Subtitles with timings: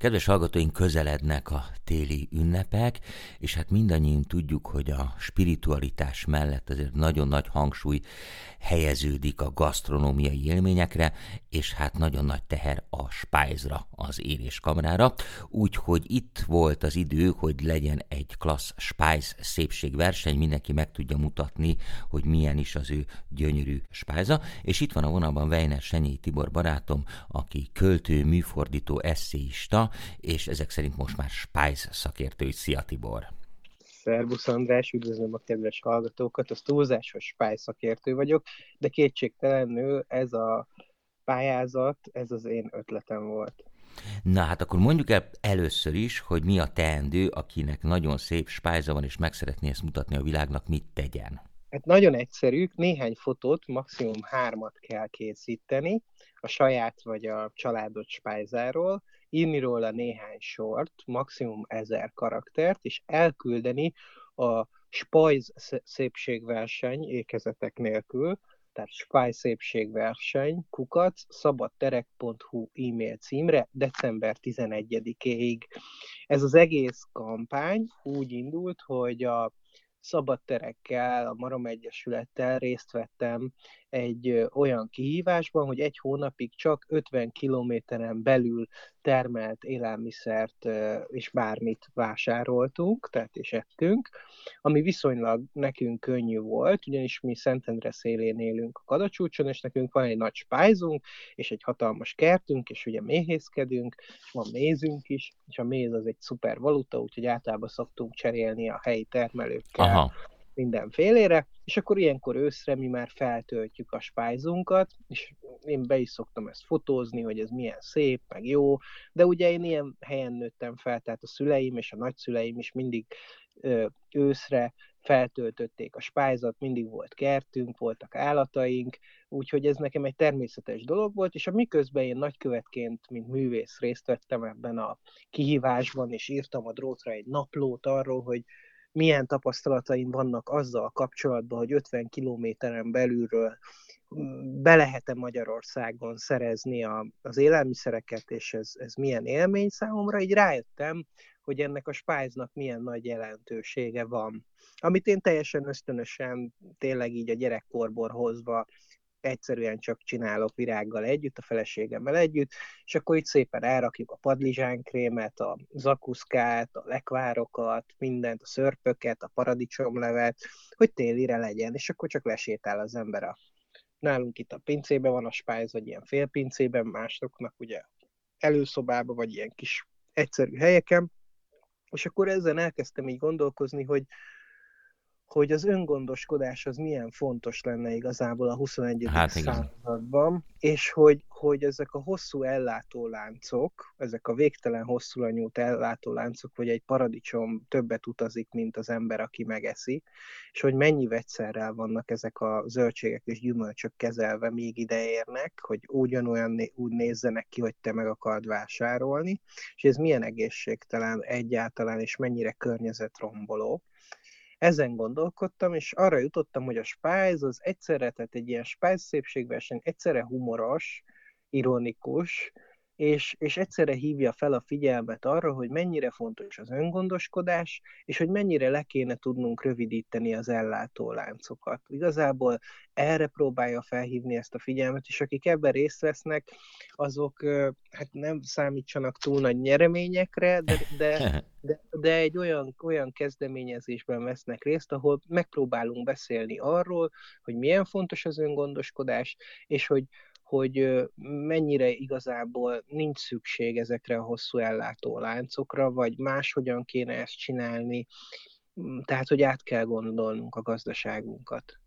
[0.00, 3.00] Kedves hallgatóink, közelednek a téli ünnepek,
[3.38, 8.00] és hát mindannyian tudjuk, hogy a spiritualitás mellett azért nagyon nagy hangsúly
[8.60, 11.12] helyeződik a gasztronómiai élményekre,
[11.48, 15.14] és hát nagyon nagy teher a spájzra, az éréskamrára,
[15.48, 21.76] úgyhogy itt volt az idő, hogy legyen egy klassz spájz szépségverseny, mindenki meg tudja mutatni,
[22.08, 26.50] hogy milyen is az ő gyönyörű spájza, és itt van a vonalban Weiner Senyei Tibor
[26.50, 29.89] barátom, aki költő, műfordító, eszéista,
[30.20, 32.50] és ezek szerint most már spájz szakértő.
[32.50, 33.26] Szia Tibor!
[34.02, 38.42] Szervusz András, üdvözlöm a kedves hallgatókat, az túlzásos spájz szakértő vagyok,
[38.78, 40.66] de kétségtelenül ez a
[41.24, 43.64] pályázat, ez az én ötletem volt.
[44.22, 48.92] Na hát akkor mondjuk el először is, hogy mi a teendő, akinek nagyon szép spájza
[48.92, 51.49] van, és meg szeretné ezt mutatni a világnak, mit tegyen.
[51.70, 56.02] Hát nagyon egyszerű, néhány fotót, maximum hármat kell készíteni,
[56.40, 63.92] a saját vagy a családot spájzáról, írni róla néhány sort, maximum ezer karaktert, és elküldeni
[64.34, 65.52] a spajz
[65.84, 68.38] szépségverseny ékezetek nélkül,
[68.72, 75.60] tehát Spáj szépségverseny, kukac, szabadterek.hu e-mail címre december 11-ig.
[76.26, 79.52] Ez az egész kampány úgy indult, hogy a
[80.00, 83.52] szabadterekkel, a Marom Egyesülettel részt vettem
[83.88, 88.66] egy olyan kihívásban, hogy egy hónapig csak 50 kilométeren belül
[89.02, 90.68] termelt élelmiszert
[91.08, 94.08] és bármit vásároltunk, tehát és ettünk,
[94.60, 100.04] ami viszonylag nekünk könnyű volt, ugyanis mi Szentendre szélén élünk a Kadacsúcson, és nekünk van
[100.04, 105.58] egy nagy spájzunk, és egy hatalmas kertünk, és ugye méhészkedünk, és van mézünk is, és
[105.58, 109.84] a méz az egy szuper valuta, úgyhogy általában szoktunk cserélni a helyi termelőkkel.
[109.84, 110.12] Aha
[110.54, 115.34] mindenfélére, és akkor ilyenkor őszre mi már feltöltjük a spájzunkat, és
[115.64, 118.76] én be is szoktam ezt fotózni, hogy ez milyen szép, meg jó,
[119.12, 123.06] de ugye én ilyen helyen nőttem fel, tehát a szüleim és a nagyszüleim is mindig
[123.60, 128.98] ö, őszre feltöltötték a spájzat, mindig volt kertünk, voltak állataink,
[129.28, 134.06] úgyhogy ez nekem egy természetes dolog volt, és a miközben én nagykövetként, mint művész részt
[134.06, 134.98] vettem ebben a
[135.30, 138.44] kihívásban, és írtam a drótra egy naplót arról, hogy
[138.92, 143.58] milyen tapasztalataim vannak azzal kapcsolatban, hogy 50 kilométeren belülről
[144.16, 150.32] mm, be lehet-e Magyarországon szerezni a, az élelmiszereket, és ez, ez milyen élmény számomra, így
[150.32, 151.06] rájöttem,
[151.40, 154.46] hogy ennek a spájznak milyen nagy jelentősége van.
[154.76, 158.66] Amit én teljesen ösztönösen, tényleg így a gyerekkorból hozva
[159.20, 162.50] egyszerűen csak csinálok virággal együtt, a feleségemmel együtt,
[162.84, 169.30] és akkor itt szépen elrakjuk a padlizsánkrémet, a zakuszkát, a lekvárokat, mindent, a szörpöket, a
[169.34, 170.36] paradicsomlevet,
[170.76, 173.36] hogy télire legyen, és akkor csak lesétál az ember a
[173.98, 177.82] nálunk itt a pincében van a spájz, vagy ilyen félpincében, másoknak ugye
[178.38, 181.12] előszobában, vagy ilyen kis egyszerű helyeken,
[181.90, 184.02] és akkor ezen elkezdtem így gondolkozni, hogy
[185.32, 189.04] hogy az öngondoskodás az milyen fontos lenne igazából a 21.
[189.06, 196.50] Hát században, és hogy, hogy ezek a hosszú ellátóláncok, ezek a végtelen hosszú anyút ellátóláncok,
[196.54, 200.02] hogy egy paradicsom többet utazik, mint az ember, aki megeszi,
[200.52, 205.80] és hogy mennyi vegyszerrel vannak ezek a zöldségek és gyümölcsök kezelve, míg ide érnek, hogy
[205.88, 209.40] ugyanolyan úgy nézzenek ki, hogy te meg akard vásárolni,
[209.74, 213.82] és ez milyen egészségtelen egyáltalán, és mennyire környezetromboló
[214.60, 219.80] ezen gondolkodtam, és arra jutottam, hogy a Spice az egyszerre, tehát egy ilyen Spice szépségverseny
[219.82, 221.02] egyszerre humoros,
[221.50, 222.52] ironikus,
[223.00, 228.28] és, és egyszerre hívja fel a figyelmet arra, hogy mennyire fontos az öngondoskodás, és hogy
[228.28, 231.80] mennyire le kéne tudnunk rövidíteni az ellátóláncokat.
[231.86, 232.58] Igazából
[232.92, 236.50] erre próbálja felhívni ezt a figyelmet, és akik ebben részt vesznek,
[236.90, 237.44] azok
[237.90, 244.64] hát nem számítsanak túl nagy nyereményekre, de, de, de, de egy olyan, olyan kezdeményezésben vesznek
[244.64, 247.10] részt, ahol megpróbálunk beszélni arról,
[247.42, 249.36] hogy milyen fontos az öngondoskodás,
[249.66, 250.04] és hogy
[250.50, 251.04] hogy
[251.46, 258.06] mennyire igazából nincs szükség ezekre a hosszú ellátó láncokra, vagy máshogyan kéne ezt csinálni,
[259.04, 261.79] tehát hogy át kell gondolnunk a gazdaságunkat.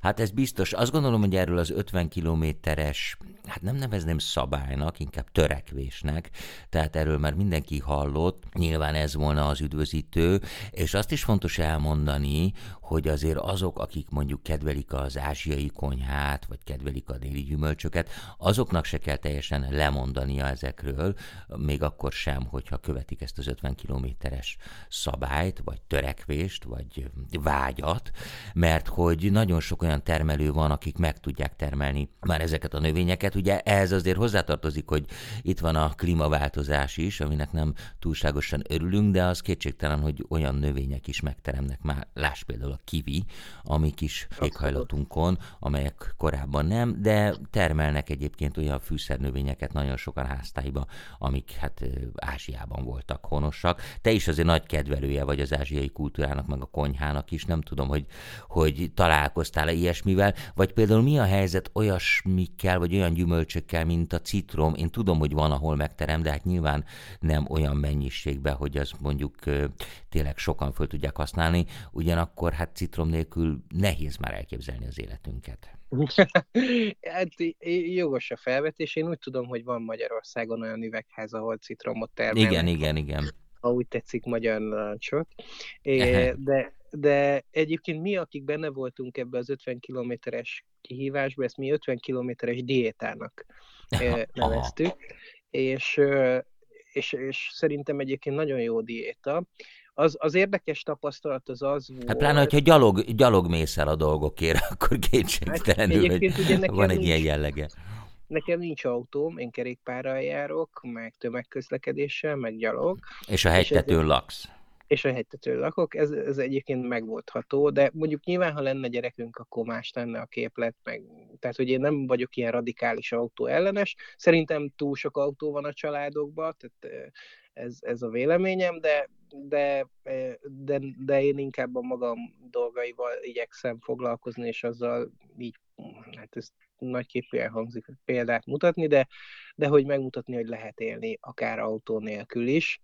[0.00, 0.72] Hát ez biztos.
[0.72, 3.16] Azt gondolom, hogy erről az 50 kilométeres,
[3.46, 6.30] hát nem nevezném szabálynak, inkább törekvésnek,
[6.68, 10.40] tehát erről már mindenki hallott, nyilván ez volna az üdvözítő,
[10.70, 16.58] és azt is fontos elmondani, hogy azért azok, akik mondjuk kedvelik az ázsiai konyhát, vagy
[16.64, 21.14] kedvelik a déli gyümölcsöket, azoknak se kell teljesen lemondania ezekről,
[21.56, 24.56] még akkor sem, hogyha követik ezt az 50 kilométeres
[24.88, 27.10] szabályt, vagy törekvést, vagy
[27.42, 28.10] vágyat,
[28.54, 33.34] mert hogy nagyon sok olyan termelő van, akik meg tudják termelni már ezeket a növényeket.
[33.34, 35.04] Ugye ehhez azért hozzátartozik, hogy
[35.42, 41.08] itt van a klímaváltozás is, aminek nem túlságosan örülünk, de az kétségtelen, hogy olyan növények
[41.08, 43.24] is megteremnek már, láss például a kivi,
[43.62, 50.86] amik is éghajlatunkon, amelyek korábban nem, de termelnek egyébként olyan fűszernövényeket nagyon sokan háztáiba,
[51.18, 51.82] amik hát
[52.14, 53.82] Ázsiában voltak honosak.
[54.00, 57.88] Te is azért nagy kedvelője vagy az ázsiai kultúrának, meg a konyhának is, nem tudom,
[57.88, 58.06] hogy,
[58.46, 58.90] hogy
[59.52, 64.74] találkoztál-e ilyesmivel, vagy például mi a helyzet olyasmikkel, vagy olyan gyümölcsökkel, mint a citrom.
[64.74, 66.84] Én tudom, hogy van, ahol megterem, de hát nyilván
[67.20, 69.34] nem olyan mennyiségben, hogy az mondjuk
[70.08, 75.76] tényleg sokan föl tudják használni, ugyanakkor hát citrom nélkül nehéz már elképzelni az életünket.
[77.16, 77.28] hát
[77.94, 78.96] jogos a felvetés.
[78.96, 82.50] Én úgy tudom, hogy van Magyarországon olyan üvegház, ahol citromot termelnek.
[82.50, 83.30] Igen, igen, igen.
[83.60, 85.28] Ha úgy tetszik, magyar narancsot.
[86.36, 91.96] De, de egyébként mi, akik benne voltunk ebbe az 50 kilométeres kihívásba, ezt mi 50
[91.96, 93.46] kilométeres diétának
[94.32, 94.94] neveztük,
[95.50, 96.00] és,
[96.92, 99.42] és, és szerintem egyébként nagyon jó diéta.
[99.94, 102.08] Az, az érdekes tapasztalat az az volt...
[102.08, 106.96] Hát pláne, hogyha gyalog, gyalog mész el a dolgokért, akkor kétségtelenül, hát, hogy van egy
[106.96, 107.68] nincs, ilyen jellege.
[108.26, 112.98] Nekem nincs autóm, én kerékpárral járok, meg tömegközlekedéssel, meg gyalog.
[113.26, 114.48] És a hegytetőn és laksz
[114.92, 119.66] és a hegytetőn lakok, ez, ez egyébként megvoltható, de mondjuk nyilván, ha lenne gyerekünk, akkor
[119.66, 121.02] más lenne a képlet, meg,
[121.38, 125.72] tehát hogy én nem vagyok ilyen radikális autó ellenes, szerintem túl sok autó van a
[125.72, 127.12] családokban, tehát
[127.52, 129.86] ez, ez a véleményem, de, de,
[130.42, 132.18] de, de én inkább a magam
[132.50, 135.56] dolgaival igyekszem foglalkozni, és azzal így,
[136.16, 136.48] hát ez
[136.78, 139.08] nagyképűen hangzik példát mutatni, de,
[139.54, 142.80] de hogy megmutatni, hogy lehet élni akár autó nélkül is,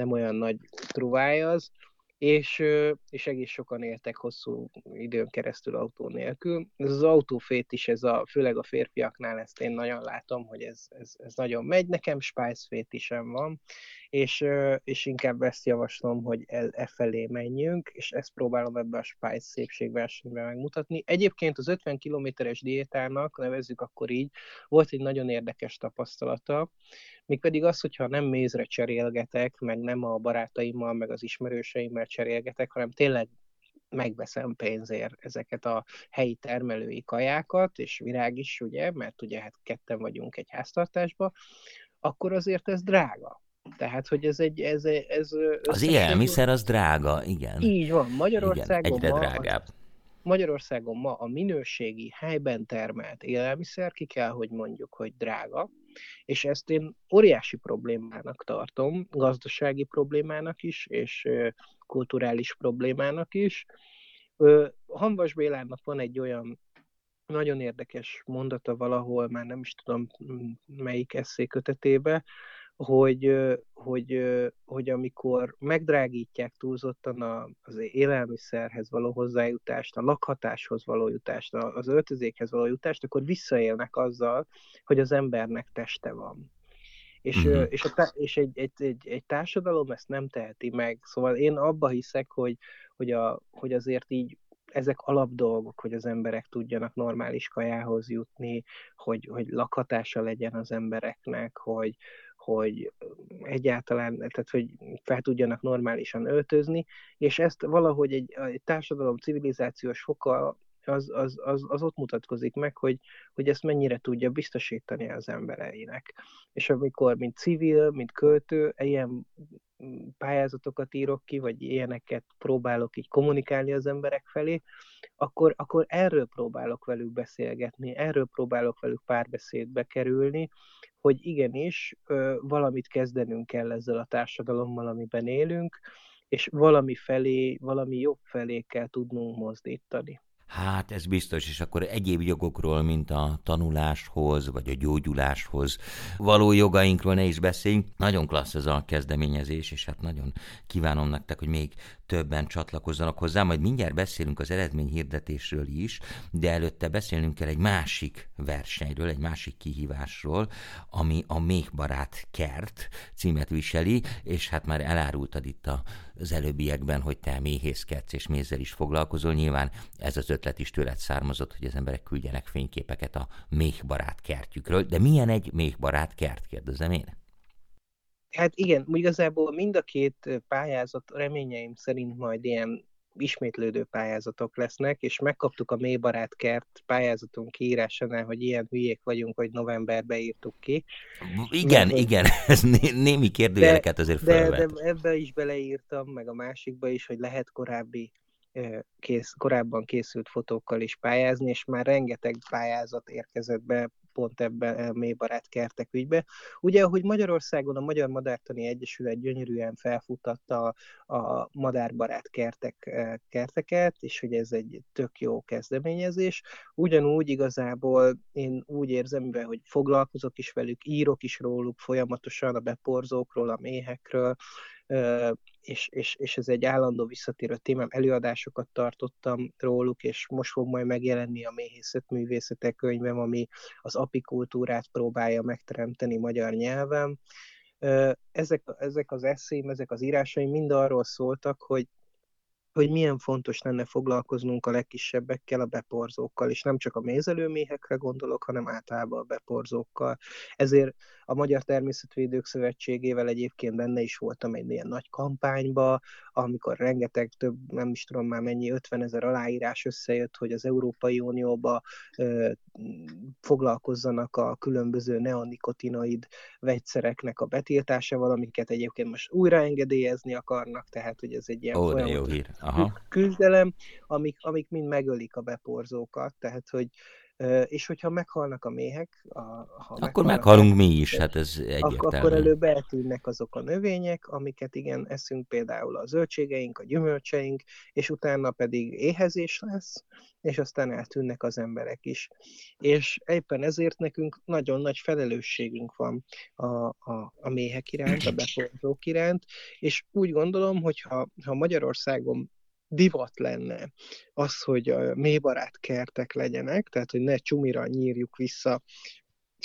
[0.00, 1.70] nem olyan nagy truváj az,
[2.18, 2.62] és,
[3.10, 6.66] és egész sokan éltek hosszú időn keresztül autó nélkül.
[6.76, 10.86] Ez az autófét is, ez a, főleg a férfiaknál ezt én nagyon látom, hogy ez,
[10.88, 11.86] ez, ez nagyon megy.
[11.86, 13.60] Nekem Spice is van,
[14.10, 14.44] és,
[14.84, 19.40] és inkább ezt javaslom, hogy e, e felé menjünk, és ezt próbálom ebbe a Spice
[19.40, 21.02] szépségversenyben megmutatni.
[21.06, 24.30] Egyébként az 50 kilométeres diétának, nevezzük akkor így,
[24.68, 26.70] volt egy nagyon érdekes tapasztalata,
[27.26, 32.90] mégpedig az, hogyha nem mézre cserélgetek, meg nem a barátaimmal, meg az ismerőseimmel cserélgetek, hanem
[32.90, 33.28] tényleg
[33.88, 39.98] megveszem pénzért ezeket a helyi termelői kajákat, és virág is, ugye, mert ugye hát ketten
[39.98, 41.32] vagyunk egy háztartásba,
[42.00, 43.40] akkor azért ez drága.
[43.76, 44.60] Tehát, hogy ez egy...
[44.60, 45.30] Ez, ez
[45.62, 47.60] az élelmiszer az drága, igen.
[47.60, 48.10] Így van.
[48.10, 49.64] Magyarországon igen, egyre drágább.
[49.66, 49.78] Ma,
[50.22, 55.70] Magyarországon ma a minőségi, helyben termelt élelmiszer, ki kell, hogy mondjuk, hogy drága,
[56.24, 61.28] és ezt én óriási problémának tartom, gazdasági problémának is, és
[61.86, 63.66] kulturális problémának is.
[64.86, 66.58] Hanvas Bélának van egy olyan
[67.26, 70.06] nagyon érdekes mondata valahol, már nem is tudom
[70.66, 72.24] melyik eszékötetébe,
[72.84, 73.36] hogy,
[73.72, 74.22] hogy,
[74.64, 77.22] hogy amikor megdrágítják túlzottan
[77.62, 84.46] az élelmiszerhez való hozzájutást, a lakhatáshoz való jutást, az öltözékhez való jutást, akkor visszaélnek azzal,
[84.84, 86.52] hogy az embernek teste van.
[87.22, 87.66] És, uh-huh.
[87.68, 90.98] és, a, és egy, egy, egy, egy társadalom ezt nem teheti meg.
[91.02, 92.56] Szóval én abba hiszek, hogy,
[92.96, 94.38] hogy, a, hogy azért így
[94.72, 98.62] ezek alapdolgok, hogy az emberek tudjanak normális kajához jutni,
[98.96, 101.96] hogy, hogy lakhatása legyen az embereknek, hogy,
[102.40, 102.92] hogy
[103.42, 104.68] egyáltalán, tehát hogy
[105.02, 106.86] fel tudjanak normálisan öltözni,
[107.18, 112.76] és ezt valahogy egy, egy társadalom civilizációs foka az, az, az, az ott mutatkozik meg,
[112.76, 112.98] hogy,
[113.34, 116.14] hogy ezt mennyire tudja biztosítani az embereinek.
[116.52, 119.26] És amikor, mint civil, mint költő, ilyen
[120.18, 124.62] pályázatokat írok ki, vagy ilyeneket próbálok így kommunikálni az emberek felé,
[125.16, 130.48] akkor, akkor erről próbálok velük beszélgetni, erről próbálok velük párbeszédbe kerülni,
[131.00, 131.94] hogy igenis
[132.40, 135.78] valamit kezdenünk kell ezzel a társadalommal, amiben élünk,
[136.28, 140.20] és valami felé, valami jobb felé kell tudnunk mozdítani.
[140.50, 145.78] Hát ez biztos, és akkor egyéb jogokról, mint a tanuláshoz, vagy a gyógyuláshoz
[146.16, 147.86] való jogainkról ne is beszéljünk.
[147.96, 150.32] Nagyon klassz ez a kezdeményezés, és hát nagyon
[150.66, 151.74] kívánom nektek, hogy még
[152.06, 158.30] többen csatlakozzanak hozzá, majd mindjárt beszélünk az eredményhirdetésről is, de előtte beszélnünk kell egy másik
[158.36, 160.48] versenyről, egy másik kihívásról,
[160.90, 165.66] ami a Méhbarát kert címet viseli, és hát már elárultad itt
[166.20, 169.32] az előbbiekben, hogy te méhészkedsz és mézzel is foglalkozol.
[169.32, 174.82] Nyilván ez az ötlet is tőled származott, hogy az emberek küldjenek fényképeket a méhbarát kertjükről.
[174.82, 177.18] De milyen egy méhbarát kert, kérdezem én?
[178.30, 185.18] Hát igen, igazából mind a két pályázat reményeim szerint majd ilyen ismétlődő pályázatok lesznek, és
[185.18, 190.84] megkaptuk a Mélybarát kert pályázatunk kiírásánál, hogy ilyen hülyék vagyunk, hogy novemberbe írtuk ki.
[191.50, 192.62] Igen, Mert, igen, ez
[192.94, 197.50] némi kérdőjeleket azért de, de, de ebbe is beleírtam, meg a másikba is, hogy lehet
[197.50, 198.12] korábbi
[198.98, 204.92] kész, korábban készült fotókkal is pályázni, és már rengeteg pályázat érkezett be pont ebben a
[204.92, 206.24] mélybarát kertek ügybe.
[206.60, 210.74] Ugye, ahogy Magyarországon a Magyar Madártani Egyesület gyönyörűen felfutatta
[211.06, 212.90] a madárbarát kertek,
[213.28, 216.42] kerteket, és hogy ez egy tök jó kezdeményezés,
[216.74, 222.60] ugyanúgy igazából én úgy érzem, mivel, hogy foglalkozok is velük, írok is róluk folyamatosan a
[222.60, 224.36] beporzókról, a méhekről,
[225.60, 230.86] és, és, és ez egy állandó visszatérő témám, előadásokat tartottam róluk, és most fog majd
[230.86, 233.46] megjelenni a méhészet művészetek könyvem, ami
[233.80, 237.18] az apikultúrát próbálja megteremteni magyar nyelven.
[238.32, 241.88] Ezek, ezek az eszém, ezek az írásaim mind arról szóltak, hogy
[242.72, 248.44] hogy milyen fontos lenne foglalkoznunk a legkisebbekkel, a beporzókkal, és nem csak a mézelőméhekre gondolok,
[248.44, 250.16] hanem általában a beporzókkal.
[250.56, 256.00] Ezért a Magyar Természetvédők Szövetségével egyébként benne is voltam egy ilyen nagy kampányba,
[256.32, 261.20] amikor rengeteg több, nem is tudom már mennyi, 50 ezer aláírás összejött, hogy az Európai
[261.20, 261.82] Unióba
[262.18, 262.50] ö,
[263.40, 266.26] foglalkozzanak a különböző neonikotinoid
[266.60, 272.24] vegyszereknek a betiltásával, amiket egyébként most újraengedélyezni akarnak, tehát hogy ez egy ilyen Ó, jó
[272.24, 272.46] hír.
[272.60, 272.92] Aha.
[273.08, 273.74] küzdelem,
[274.06, 276.88] amik, amik mind megölik a beporzókat, tehát hogy
[277.68, 281.96] és hogyha meghalnak a méhek, a, ha akkor meghalunk mi is, hát ez egyértelmű.
[281.96, 288.10] Akkor előbb eltűnnek azok a növények, amiket igen, eszünk például a zöldségeink, a gyümölcseink, és
[288.10, 290.04] utána pedig éhezés lesz,
[290.40, 292.28] és aztán eltűnnek az emberek is.
[292.78, 299.06] És éppen ezért nekünk nagyon nagy felelősségünk van a, a, a méhek iránt, a beporzók
[299.06, 299.44] iránt,
[299.78, 302.50] és úgy gondolom, hogy ha, ha Magyarországon
[302.92, 303.92] divat lenne
[304.32, 308.82] az, hogy mélybarát kertek legyenek, tehát hogy ne csumira nyírjuk vissza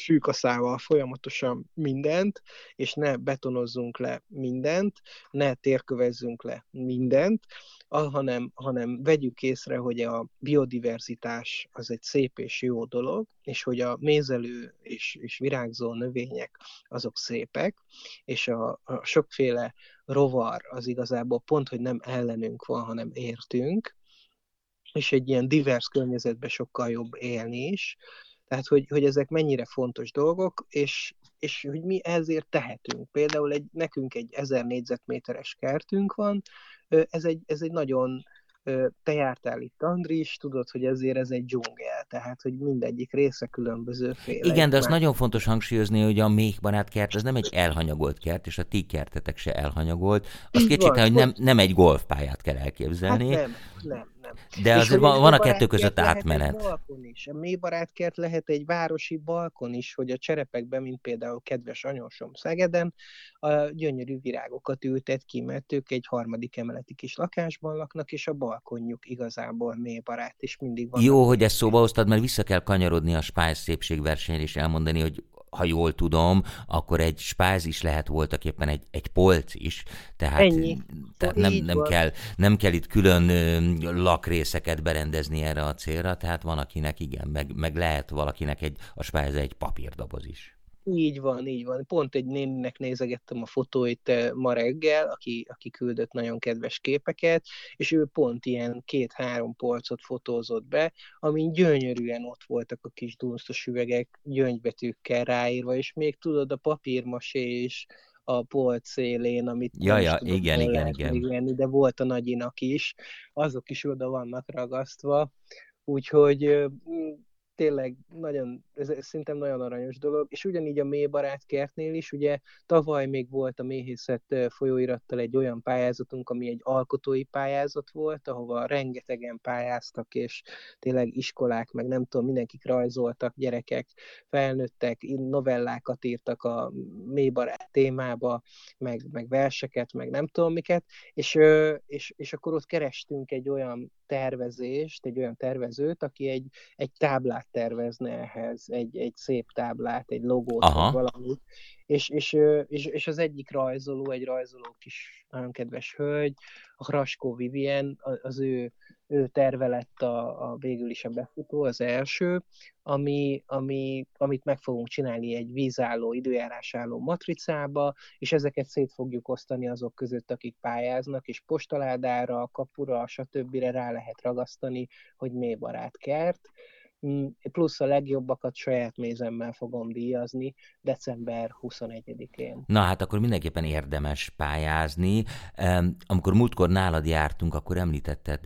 [0.02, 2.42] fűkaszával folyamatosan mindent,
[2.76, 7.46] és ne betonozzunk le mindent, ne térkövezzünk le mindent,
[7.88, 13.80] hanem, hanem vegyük észre, hogy a biodiverzitás az egy szép és jó dolog, és hogy
[13.80, 17.78] a mézelő és, és virágzó növények azok szépek,
[18.26, 19.74] és a, a sokféle
[20.06, 23.96] rovar az igazából pont, hogy nem ellenünk van, hanem értünk,
[24.96, 27.98] és egy ilyen divers környezetben sokkal jobb élni is.
[28.48, 33.12] Tehát, hogy, hogy ezek mennyire fontos dolgok, és, és hogy mi ezért tehetünk.
[33.12, 36.42] Például egy, nekünk egy 1000 négyzetméteres kertünk van,
[36.88, 38.24] ez egy, ez egy nagyon
[39.04, 44.14] te jártál itt, Andris, tudod, hogy ezért ez egy dzsungel, tehát, hogy mindegyik része különböző
[44.14, 44.54] féle.
[44.54, 48.48] Igen, de az nagyon fontos hangsúlyozni, hogy a méhbarát kert, ez nem egy elhanyagolt kert,
[48.48, 50.28] és a ti kertetek se elhanyagolt.
[50.52, 53.34] Azt kétségtelen, hogy nem, nem egy golfpályát kell elképzelni.
[53.34, 54.64] Hát nem, nem, nem.
[54.64, 56.58] De azért van, van a kettő között átmenet.
[56.58, 57.28] Balkon is.
[57.28, 62.94] A mélybarátkert lehet egy városi balkon is, hogy a cserepekben, mint például kedves anyósom Szegeden,
[63.40, 68.34] a gyönyörű virágokat ültet ki, mert ők egy harmadik emeleti kis lakásban laknak, és a
[68.34, 71.02] balkonjuk igazából mélybarát, és mindig van.
[71.02, 75.24] Jó, hogy ezt szóba hoztad, mert vissza kell kanyarodni a Spice szépségversenyre, és elmondani, hogy
[75.56, 79.84] ha jól tudom, akkor egy spáz is lehet voltak éppen egy, egy polc is.
[80.18, 80.78] Tehát, Ennyi.
[81.18, 83.28] tehát nem, nem, kell, nem kell itt külön
[84.04, 89.04] lakrészeket berendezni erre a célra, tehát van akinek igen, meg, meg lehet valakinek egy, a
[89.04, 90.55] spáz egy papírdoboz is.
[90.88, 91.86] Így van, így van.
[91.86, 97.46] Pont egy néninek nézegettem a fotóit eh, ma reggel, aki, aki küldött nagyon kedves képeket,
[97.76, 103.66] és ő pont ilyen két-három polcot fotózott be, amin gyönyörűen ott voltak a kis dunsztos
[103.66, 107.86] üvegek gyöngybetűkkel ráírva, és még tudod, a papírmasé is
[108.24, 111.20] a polc szélén, amit ja, ja, tudom, igen, igen, igen.
[111.20, 112.96] Venni, de volt a nagyinak is,
[113.34, 115.32] azok is oda vannak ragasztva,
[115.84, 116.66] úgyhogy
[117.56, 121.10] tényleg nagyon, ez, ez szerintem nagyon aranyos dolog, és ugyanígy a mély
[121.46, 127.24] kertnél is, ugye tavaly még volt a méhészet folyóirattal egy olyan pályázatunk, ami egy alkotói
[127.24, 130.44] pályázat volt, ahova rengetegen pályáztak, és
[130.80, 133.88] tényleg iskolák, meg nem tudom, mindenkik rajzoltak, gyerekek,
[134.30, 136.72] felnőttek, novellákat írtak a
[137.06, 138.42] mélybarát témába,
[138.78, 141.38] meg, meg verseket, meg nem tudom miket, és,
[141.86, 146.46] és, és akkor ott kerestünk egy olyan tervezést, egy olyan tervezőt, aki egy,
[146.76, 150.92] egy táblát tervezne ehhez, egy, egy szép táblát, egy logót, Aha.
[150.92, 151.42] vagy valamit,
[151.86, 156.34] és, és, és, és az egyik rajzoló, egy rajzoló kis nagyon kedves hölgy,
[156.76, 158.72] a Hraskó Vivien, az ő, ő
[159.32, 162.44] terve lett a, a végül is a befutó, az első,
[162.84, 169.70] ami, ami, amit meg fogunk csinálni egy vízálló, időjárásálló matricába, és ezeket szét fogjuk osztani
[169.70, 173.56] azok között, akik pályáznak, és postaládára, kapura, stb.
[173.56, 176.50] rá lehet ragasztani, hogy mély barát kert
[177.06, 182.64] Mm, plusz a legjobbakat saját mézemmel fogom díjazni december 21-én.
[182.66, 185.24] Na hát akkor mindenképpen érdemes pályázni.
[186.06, 188.40] Amikor múltkor nálad jártunk, akkor említetted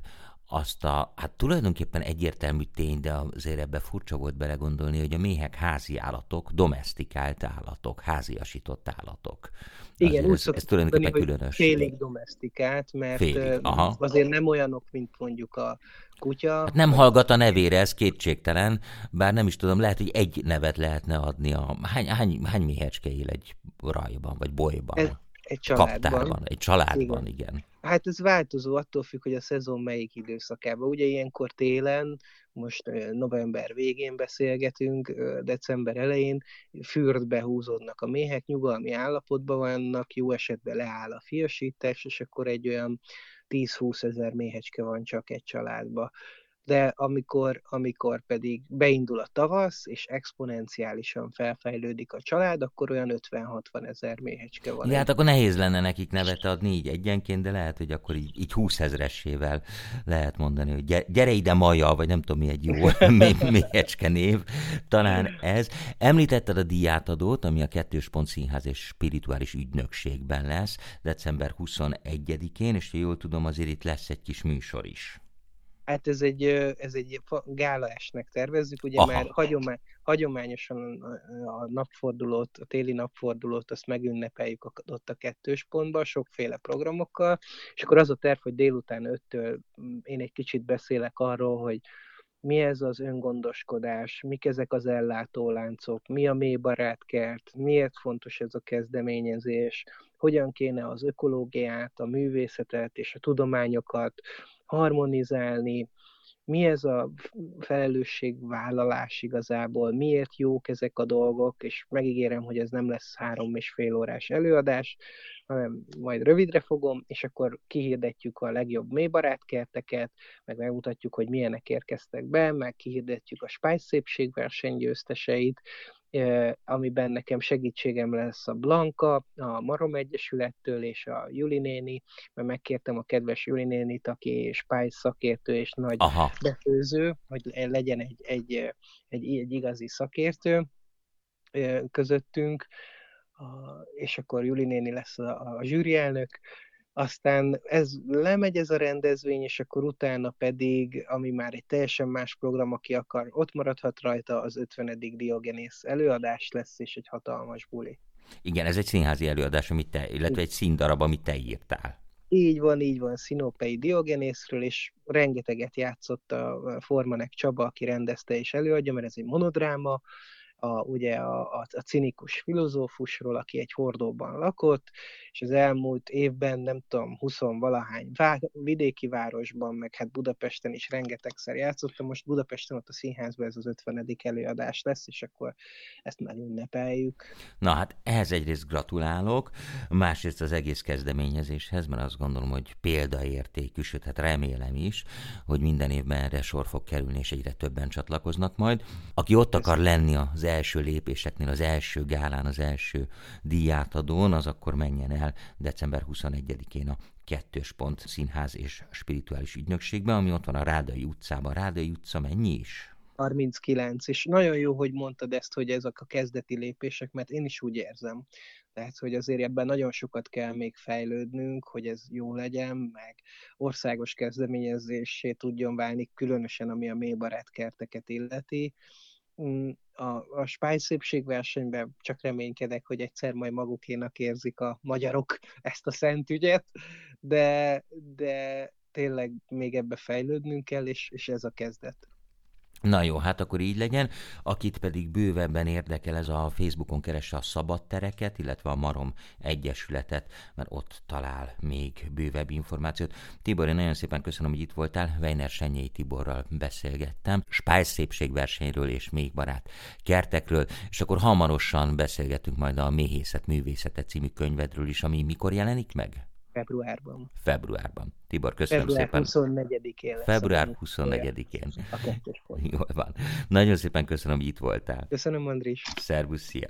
[0.51, 5.55] azt a, hát tulajdonképpen egyértelmű tény, de azért ebbe furcsa volt belegondolni, hogy a méhek
[5.55, 9.49] házi állatok, domestikált állatok, háziasított állatok.
[9.97, 11.55] Igen, azért úgy ez, ez tulajdonképpen mondani, különös.
[11.55, 13.95] Félig domestikált, mert félig, aha.
[13.99, 15.77] azért nem olyanok, mint mondjuk a
[16.19, 16.53] kutya.
[16.53, 20.77] Hát nem hallgat a nevére, ez kétségtelen, bár nem is tudom, lehet, hogy egy nevet
[20.77, 21.53] lehetne adni.
[21.53, 24.97] A, hány, hány, hány méhecske él egy rajban, vagy bolyban?
[24.97, 25.09] Ez,
[25.49, 26.11] egy családban.
[26.11, 27.49] Kaptárban, egy családban, igen.
[27.49, 27.63] igen.
[27.81, 30.89] Hát ez változó, attól függ, hogy a szezon melyik időszakában.
[30.89, 32.19] Ugye ilyenkor télen,
[32.51, 36.43] most november végén beszélgetünk, december elején,
[36.83, 42.67] fürdbe húzódnak a méhek, nyugalmi állapotban vannak, jó esetben leáll a fiasítás, és akkor egy
[42.67, 42.99] olyan
[43.47, 46.11] 10-20 ezer méhecske van csak egy családba
[46.63, 53.87] de amikor, amikor pedig beindul a tavasz, és exponenciálisan felfejlődik a család, akkor olyan 50-60
[53.87, 54.89] ezer méhecske van.
[54.89, 58.39] Ja, hát akkor nehéz lenne nekik nevet adni így egyenként, de lehet, hogy akkor így,
[58.39, 59.63] így 20 ezressével
[60.05, 62.73] lehet mondani, hogy gyere ide Maja, vagy nem tudom mi egy jó
[63.49, 64.43] méhecske név,
[64.87, 65.67] talán ez.
[65.97, 72.93] Említetted a diátadót, ami a Kettős Pont Színház és Spirituális Ügynökségben lesz, december 21-én, és
[72.93, 75.21] jól tudom, azért itt lesz egy kis műsor is.
[75.89, 76.43] Hát ez egy,
[76.77, 79.11] ez egy gálaesnek tervezzük, ugye Aha.
[79.11, 81.01] már hagyomány, hagyományosan
[81.45, 87.37] a napfordulót, a téli napfordulót, azt megünnepeljük ott a kettős pontban, sokféle programokkal,
[87.73, 91.79] és akkor az a terv, hogy délután öttől mm, én egy kicsit beszélek arról, hogy
[92.39, 98.53] mi ez az öngondoskodás, mik ezek az ellátóláncok, mi a mély barátkert, miért fontos ez
[98.55, 99.83] a kezdeményezés,
[100.17, 104.21] hogyan kéne az ökológiát, a művészetet és a tudományokat
[104.69, 105.89] harmonizálni,
[106.49, 107.11] mi ez a
[107.59, 113.73] felelősségvállalás igazából, miért jók ezek a dolgok, és megígérem, hogy ez nem lesz három és
[113.73, 114.97] fél órás előadás,
[115.45, 120.11] hanem majd rövidre fogom, és akkor kihirdetjük a legjobb mélybarátkerteket,
[120.45, 125.61] meg megmutatjuk, hogy milyenek érkeztek be, meg kihirdetjük a Spice szépségverseny győzteseit,
[126.63, 132.97] amiben nekem segítségem lesz a Blanka, a Marom Egyesülettől és a Juli néni, mert megkértem
[132.97, 136.31] a kedves Juli nénit, aki Spice szakértő és nagy Aha.
[136.41, 138.53] befőző, hogy legyen egy, egy,
[139.07, 140.65] egy, egy igazi szakértő
[141.91, 142.67] közöttünk,
[143.95, 146.39] és akkor Juli néni lesz a, a zsűrielnök,
[146.99, 152.35] aztán ez lemegy ez a rendezvény, és akkor utána pedig, ami már egy teljesen más
[152.35, 154.99] program, aki akar, ott maradhat rajta, az 50.
[154.99, 157.99] Diogenész előadás lesz, és egy hatalmas buli.
[158.41, 162.01] Igen, ez egy színházi előadás, amit te, illetve egy színdarab, amit te írtál.
[162.27, 168.53] Így van, így van, Szinopei Diogenészről, és rengeteget játszott a Formanek Csaba, aki rendezte és
[168.53, 170.01] előadja, mert ez egy monodráma,
[170.59, 174.91] a, ugye a, a, a cinikus filozófusról, aki egy hordóban lakott,
[175.31, 180.89] és az elmúlt évben, nem tudom, 20 valahány vá, vidéki városban, meg hát Budapesten is
[180.89, 184.05] rengetegszer játszottam, most Budapesten ott a színházban ez az 50.
[184.23, 185.55] előadás lesz, és akkor
[186.03, 187.23] ezt már ünnepeljük.
[187.59, 189.49] Na hát ehhez egyrészt gratulálok,
[189.89, 195.03] másrészt az egész kezdeményezéshez, mert azt gondolom, hogy példaértékű, sőt, hát remélem is,
[195.45, 198.83] hogy minden évben erre sor fog kerülni, és egyre többen csatlakoznak majd.
[199.13, 203.07] Aki ott akar lenni az első lépéseknél, az első gálán, az első
[203.41, 210.31] díjátadón, az akkor menjen el december 21-én a Kettős Pont Színház és Spirituális Ügynökségben, ami
[210.31, 211.53] ott van a Rádai utcában.
[211.53, 212.93] Rádai utca mennyi is?
[213.15, 217.61] 39, és nagyon jó, hogy mondtad ezt, hogy ezek a kezdeti lépések, mert én is
[217.61, 218.23] úgy érzem.
[218.73, 223.15] Tehát, hogy azért ebben nagyon sokat kell még fejlődnünk, hogy ez jó legyen, meg
[223.57, 228.73] országos kezdeményezésé tudjon válni, különösen ami a mélybarát kerteket illeti.
[229.41, 235.87] Mm, a, a Spájz szépségversenyben csak reménykedek, hogy egyszer majd magukénak érzik a magyarok ezt
[235.87, 236.65] a szent ügyet,
[237.19, 237.83] de,
[238.15, 242.09] de tényleg még ebbe fejlődnünk kell, és, és ez a kezdet.
[242.81, 244.09] Na jó, hát akkor így legyen.
[244.43, 250.71] Akit pedig bővebben érdekel, ez a Facebookon keresse a szabadtereket, illetve a Marom Egyesületet, mert
[250.71, 253.13] ott talál még bővebb információt.
[253.41, 255.17] Tibor, én nagyon szépen köszönöm, hogy itt voltál.
[255.21, 257.43] Weiner Senyei Tiborral beszélgettem.
[257.49, 259.69] Spájz szépségversenyről és még barát
[260.03, 265.93] kertekről, és akkor hamarosan beszélgetünk majd a Méhészet Művészete című könyvedről is, ami mikor jelenik
[265.93, 266.28] meg?
[266.51, 267.31] Februárban.
[267.33, 268.13] Februárban.
[268.27, 269.55] Tibor, köszönöm Február szépen.
[269.65, 270.25] 24-én lesz.
[270.25, 271.71] Február a 24-én.
[271.91, 272.67] A kettős pont.
[272.73, 273.13] Jól van.
[273.47, 275.05] Nagyon szépen köszönöm, hogy itt voltál.
[275.09, 275.83] Köszönöm, Andris.
[275.95, 276.69] Szervusz, szia!